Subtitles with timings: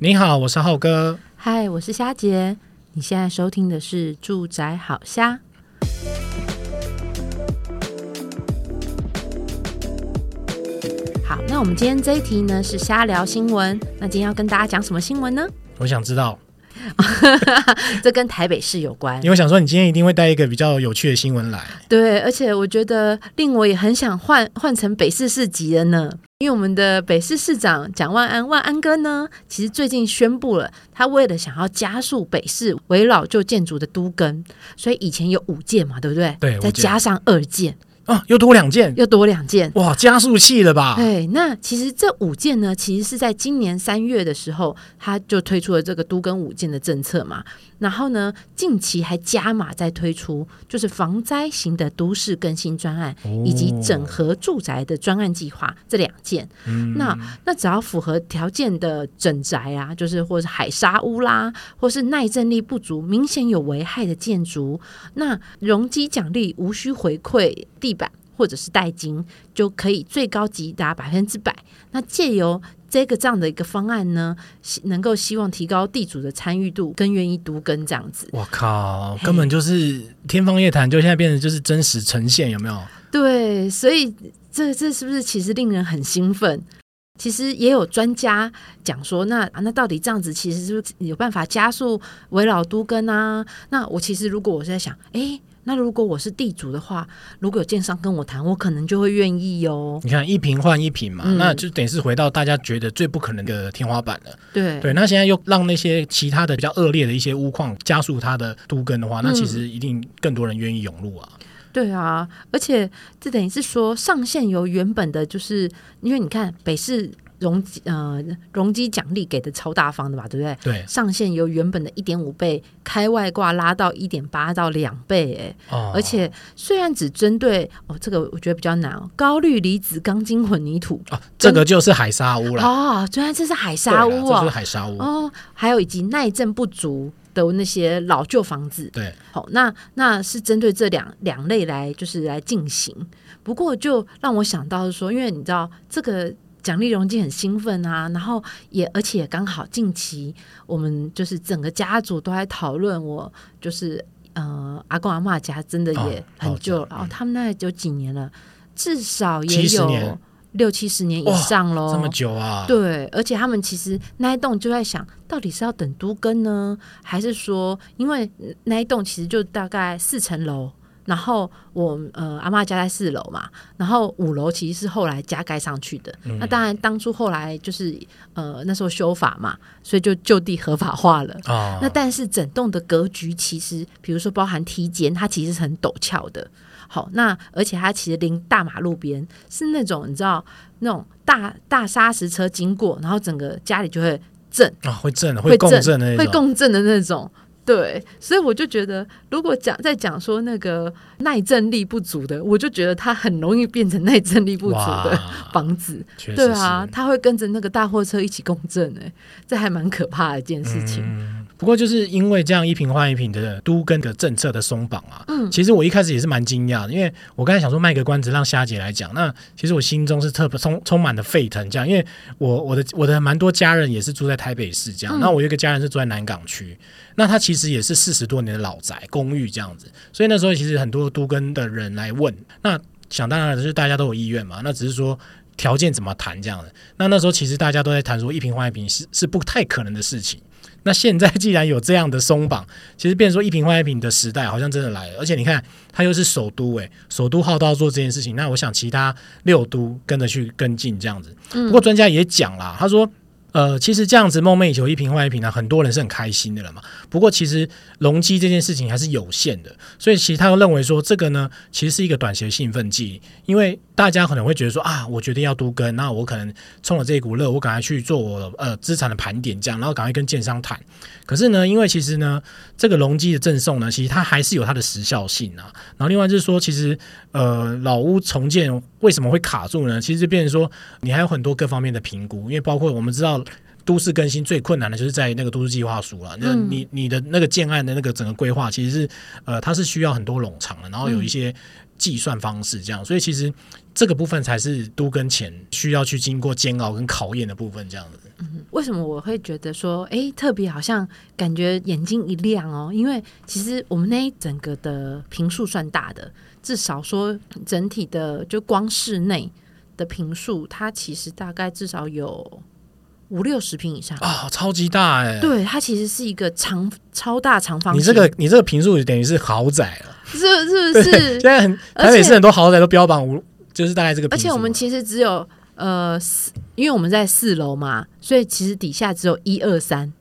[0.00, 1.18] 你好，我是浩哥。
[1.34, 2.56] 嗨，我是虾姐。
[2.92, 5.32] 你现在收听的是《住宅好虾》。
[11.26, 13.76] 好，那我们今天这一题呢是瞎聊新闻。
[13.98, 15.44] 那今天要跟大家讲什么新闻呢？
[15.78, 16.38] 我想知道。
[18.02, 21.62] 这跟台北市有关，因为我想说，你今天一定会带一个比较有趣的新闻来。
[21.88, 26.10] 对，而且我觉得令我也很想换换成北市市集的呢。
[26.38, 34.44] 因为我们的北市市长蒋万安万安哥呢，其实最近宣布了，他为了想要加速北市围老旧建筑的都更，
[34.76, 36.36] 所以以前有五件嘛，对不对？
[36.38, 37.76] 对，再加上二件。
[38.08, 40.94] 啊，又多两件，又多两件，哇，加速器了吧？
[40.96, 47.44] 对，那其实这五件呢，其实是在今年三月的时候，他就推出了这个都跟五件的政策嘛。
[47.78, 56.48] 然后呢，近期还加码在推出，就是防灾型的都市更新专案，哦、以及整合住宅的专案计划这两件。
[56.66, 64.80] 嗯、那那只要符合条件的整宅啊，就是或是海沙屋啦，或是耐震力不足、明显有危害的建筑，
[65.14, 67.97] 那容积奖励无需回馈地板
[68.38, 69.22] 或者是代金，
[69.52, 71.54] 就可以最高级达百分之百。
[71.90, 74.36] 那借由这个这样的一个方案呢，
[74.84, 78.28] 能够希望提高地主的参与度，更愿意独耕这样子。
[78.30, 82.80] 我靠，根本就是天方夜谭，就现在变成就是真实呈现，有没有？
[83.10, 84.14] 对，所以
[84.52, 86.62] 这这是不是其实令人很兴奋？
[87.18, 88.52] 其实也有专家
[88.84, 92.00] 讲说，那那到底这样子，其实是不是有办法加速
[92.30, 93.44] 围绕都根啊？
[93.70, 95.40] 那我其实如果我是在想，哎。
[95.68, 97.06] 那如果我是地主的话，
[97.40, 100.00] 如果有建商跟我谈，我可能就会愿意哦。
[100.02, 104.32] 你看一瓶换一瓶嘛，嗯、那就等于是回到大家觉得最不可能的天花板了。
[104.50, 111.28] 对对，那现在又让那些其他的比较恶劣的一些屋况加速它的都更的话，那其实一定更多人愿意涌入啊。
[111.70, 117.12] 对啊，而且这等于是说上限由原本的，就是因为你看北市。
[117.40, 118.22] 容积呃
[118.52, 120.56] 容积奖励给的超大方的吧，对不对？
[120.62, 134.98] 对，上限由原本的一点五倍开外挂拉到一点八到两倍，哎、哦，而且虽然只针对哦，这个我觉得比较难哦，高氯离子钢筋混凝土啊，这个就是海沙屋了哦，原来这是海沙屋哦，这是海沙屋。
[134.98, 142.94] 哦，还有以及耐震不足的那些老旧房子，对，好、哦，那那是针对这两两类来就是来进行，
[143.44, 146.34] 不过就让我想到是说，因为你知道这个。
[146.62, 150.34] 奖励容积很兴奋啊，然后也而且也刚好近期
[150.66, 154.04] 我们就是整个家族都在讨论，我就是
[154.34, 158.30] 呃阿公阿妈家真的也很旧了，哦他们那有几年了，
[158.74, 160.18] 至少也有
[160.52, 162.64] 六七十年以上喽，这么久啊？
[162.66, 168.30] 对，而且他们其实那一栋就在想到底是要等都更呢，还是说因为
[168.64, 170.72] 那一栋其实就大概四层楼。
[171.08, 173.48] 然后我呃阿嬷家在四楼嘛，
[173.78, 176.14] 然后五楼其实是后来加盖上去的。
[176.24, 177.98] 嗯、那当然当初后来就是
[178.34, 181.34] 呃那时候修法嘛，所以就就地合法化了。
[181.46, 186.46] 哦、那但是整栋的格局其实，比如说包含梯间，它其实是很陡峭的。
[186.88, 190.44] 好，那而且它其实临大马路边，是那种你知道
[190.80, 194.20] 那种大大砂石车经过，然后整个家里就会
[194.50, 197.30] 震啊、哦，会震的，会共振的，会共振的那种。
[197.68, 205.20] 对，所以我就觉得，如果讲在讲说那个耐震力不足的，我就觉得它很容易变成耐震力不足的
[205.52, 206.02] 房子。
[206.34, 209.12] 对啊，它会跟着那个大货车一起共振，哎，
[209.46, 211.04] 这还蛮可怕的一件事情。
[211.04, 222.06] 嗯不过就是因为这样一瓶换一瓶的都跟的政策的松绑啊，嗯，其实我一开始也是蛮惊讶的，因为我刚才想说卖个关子让虾姐来讲，那其实我心中是特别充充满了沸腾，这样，因为
[222.38, 226.78] 我我的我的蛮多家人也是住在台北市这样，那我有一个家人是住在南港区，
[227.16, 232.32] 那他其实也是四十多年的老宅公寓这样子，所以那时候其实很多都跟的人来问，
[232.62, 232.78] 那
[233.10, 235.18] 想当然的就是大家都有意愿嘛，那只是说
[235.56, 240.40] 条件怎么谈这样的，那那时候其实大家都在谈说一瓶换一瓶是是不太可能的事情。
[240.84, 242.66] 那现在既然有这样的松绑，
[242.96, 245.62] 其实变成说一瓶换一瓶的时代好像真的来了，而且你看
[245.92, 251.34] 它又是首都诶，首都号召做这件事情，那我想其他六都跟着去跟进这样子。
[251.50, 253.10] 不过专家也讲啦，他说。
[253.52, 256.82] 呃，其实这样子梦寐以求一瓶换一瓶呢，很多人是很开心的了嘛。
[257.08, 257.68] 不过其实
[257.98, 266.52] 容积这件事情还是有限的，所以其实他又认为说这个呢，其实是一个短期的兴奋剂，因为大家可能会觉得说啊，我决定要都更，那我可能
[266.82, 270.78] 冲了这一股热，我赶快去做我呃资产的盘点，这样，然后赶快跟建商谈。
[271.24, 272.42] 可是呢，因为其实呢，
[272.76, 275.72] 这个容积的赠送呢，其实它还是有它的时效性啊。
[275.96, 276.98] 然后另外就是说，其实
[277.32, 278.70] 呃老屋重建
[279.00, 280.00] 为什么会卡住呢？
[280.00, 280.70] 其实就变成说
[281.00, 283.38] 你还有很多各方面的评估，因为包括我们知道。
[283.88, 286.36] 都市更新最困难的就是在那个都市计划书了。
[286.38, 289.08] 那你你的那个建案的那个整个规划，其实是
[289.46, 291.54] 呃，它是需要很多冗长的，然后有一些
[291.96, 293.50] 计算方式这样，所以其实
[293.94, 298.30] 这个部分才是都跟前需要去经过煎熬跟考验的部分，这样子。
[298.40, 302.92] 嗯，为什么我会觉得说，哎，特别好像感觉眼睛一亮哦？
[302.92, 306.30] 因为其实我们那一整个的平数算大的，
[306.62, 309.50] 至少说整体的就光室内
[309.96, 312.62] 的平数，它其实大概至少有
[313.28, 315.38] 五六十平以上啊、哦，超级大哎！
[315.40, 318.00] 对，它其实是一个长超大长方形。
[318.00, 321.12] 你这个你这个平数等于是豪宅了，是是不是？
[321.32, 323.42] 现在很台北市很多豪宅都标榜五，
[323.72, 324.28] 就是大概这个。
[324.30, 330.12] 而且我们其实只有呃四，因为我们在四楼嘛，所以其实底下只有一二三。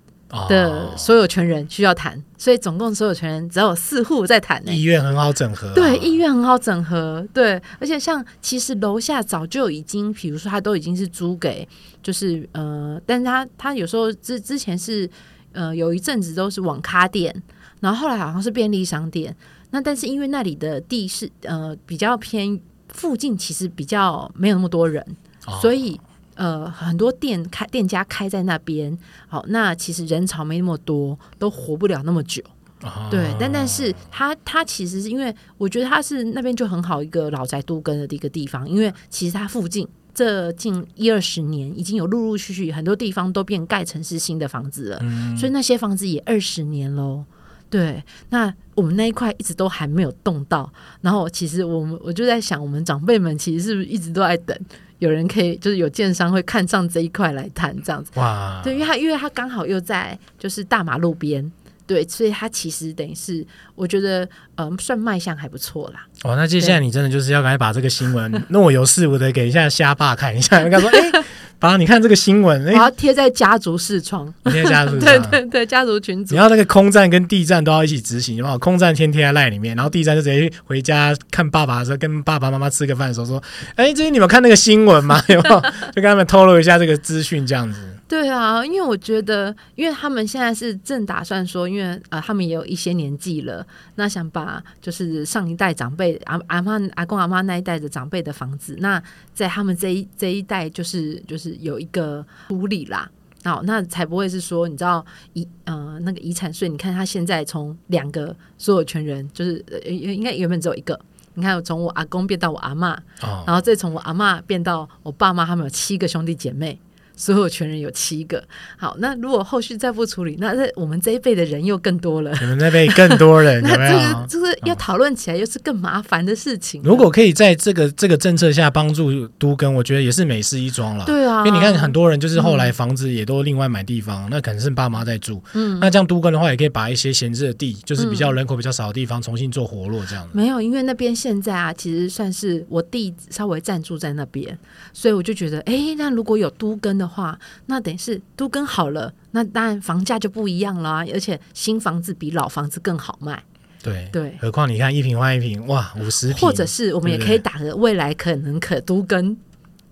[0.50, 4.62] 的所有权人需要谈，所以总共所有权人只有四户在谈。
[4.68, 11.68] 意愿很好整合，啊，对，意愿很好整合，对，而且像其实楼下早就已经，比如说他都已经是租给，
[12.04, 15.10] 就是呃，但是他他有时候之之前是
[15.54, 17.34] 呃有一阵子都是网咖店，
[17.80, 19.36] 然后后来好像是便利商店，
[19.72, 22.60] 那但是因为那里的地势呃比较偏
[22.90, 25.02] 附近，其实比较没有那么多人，
[25.46, 26.00] 哦，所以。
[26.38, 28.98] 呃，很多店开店家开在那边，
[29.28, 32.42] 好，那其实人潮没那么多，都活不了那么久。
[32.84, 47.26] 啊、对，但但是它它其实是因为我觉得它是那边就很好一个老宅都根的一个地方，因为其实它附近这近一二十年已经有陆陆续续很多地方都变盖成是新的房子了，嗯、所以那些房子也二十年喽。
[47.70, 54.58] 对，那我们那一块一直都还没有动到，然后其实我们我就在想，我们长辈们其实是不是一直都在等？
[55.00, 58.12] 有人可以，就是有建商会看上这一块来谈这样子。
[58.16, 61.52] 哇，对，因为他因为他刚好又在就是大马路边，
[61.86, 63.46] 对，所以他其实等于是
[63.76, 66.06] 我觉得，嗯、呃，算卖相还不错啦。
[66.24, 71.24] 哦，那接下来你真的就是要赶快把这个新闻 若有似无的给一下虾爸看一下，应该说， 哎、欸。
[71.60, 76.36] 爸，你看这个新闻，我要贴在家族视窗，贴家族 对对对，家族群组。
[76.36, 78.58] 你要那个空战跟地战都要一起执行，有没有？
[78.60, 83.42] 空战先贴在赖里面，然后地战就直接回家看爸爸的时候，跟爸爸妈妈吃个饭的时候说
[83.76, 85.20] ：“哎、欸，最近你们看那个新闻吗？
[85.30, 85.60] 有没有？”
[85.96, 87.80] 就跟他们透露一下这个资讯，这样子。
[88.08, 103.12] 对啊，因为我觉得，因为他们现在是正打算说，因为呃，他们也有一些年纪了，那想把就是上一代长辈阿阿妈阿公阿妈那一代的长辈的房子，那在他们这一这一代就是就是有一个处理啦，
[103.44, 110.98] 好，那才不会是说你知道遗呃那个遗产税，你看他现在从两个所有权人，就是呃应该原本只有一个，
[111.34, 116.80] 你看从我阿公变到我阿妈，哦，然后再从我阿妈变到我爸妈，他们有七个兄弟姐妹。
[117.18, 118.42] 所有权人有七个，
[118.78, 122.32] 好，那如果后续再不处理，那这我们这一辈的人又更多了。
[122.40, 126.82] 你们那辈更多人， 那这个就是要讨论起来又是更麻烦的事情。
[126.84, 131.04] 如果可以在这个这个政策下帮助都更，我觉得也是美事一桩了。
[131.06, 135.42] 对啊，因为你看很多人就是后来房子也都另外买地方，嗯、那可能是爸妈在住。
[135.54, 140.30] 嗯，那这样都更的话，也可以把一些闲置的地，就是比较人口比较少的地方，重新做活络这样、嗯。
[140.34, 144.56] 没有，因为那边现在啊，其实算是我弟稍微暂住在那边，
[144.94, 147.78] 所以我就觉得，哎，那如果有都更的话，那。
[147.88, 153.42] 等于是都更好了，那当然房价就不一样了，而且新房子比老房子更好卖。
[153.82, 159.38] 对对，何况你看一平换一平，哇，五十平，或者是我们也可以打个未来可能可都更。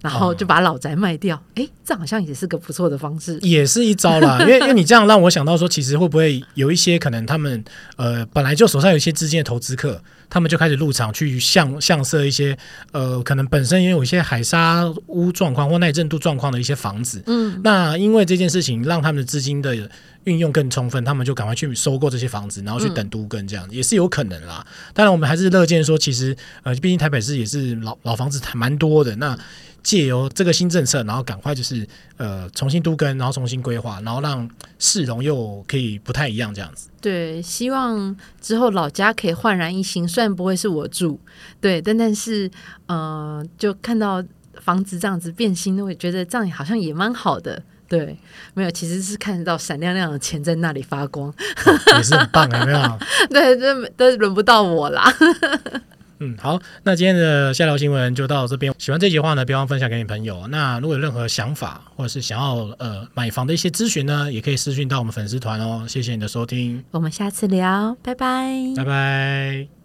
[0.06, 4.38] 然后就把老宅卖掉，哎、哦，这好像也是个不错的方式，也是一招啦。
[4.46, 7.64] 因为因为你这样让我想到说，其实会不会有一些可能他们
[7.96, 10.00] 呃本来就手上有一些资金的投资客，
[10.30, 12.56] 他们就开始入场去向向设一些
[12.92, 17.24] 呃可能本身也有一些海砂屋状况或耐震度状况的一些房子。
[17.26, 19.76] 嗯，那因为这件事情让他们的资金的
[20.26, 24.66] 运用更充分，他们就赶快去收购这些房子，然后去等都更这样、嗯、也是有可能啦。
[24.94, 29.36] 当然，我们还是乐见说，其实呃毕竟台北市也是老老房子还蛮多的那。
[29.86, 36.90] 借由这个新政策，然后赶快就是呃重新都更，然后重新规划，然后让市容又可以不太一样这样子。
[37.00, 41.20] 对，希望之后老家可以焕然一新，虽然不会是我住，
[41.62, 42.50] 对，但但是
[42.88, 44.24] 呃，就看到
[44.56, 47.62] 房子这样子变新，我觉得这样好像也蛮好的。
[47.98, 48.18] 对，
[48.54, 51.34] 没有，其实是看得到闪亮亮的钱在那里发光，
[51.96, 53.00] 也是很棒，有没有？
[53.32, 55.04] 对，这都轮不到我啦。
[56.20, 58.74] 嗯，好，那今天的下聊新闻就到这边。
[58.78, 60.48] 喜欢这集的话呢，别忘分享给你朋友。
[60.48, 65.86] 那如果有任何想法，或者是想要呃买房的一些咨询呢，也可以私讯到我们粉丝团哦。
[65.88, 69.85] 谢谢你的收听，我们下次聊，拜拜，拜拜。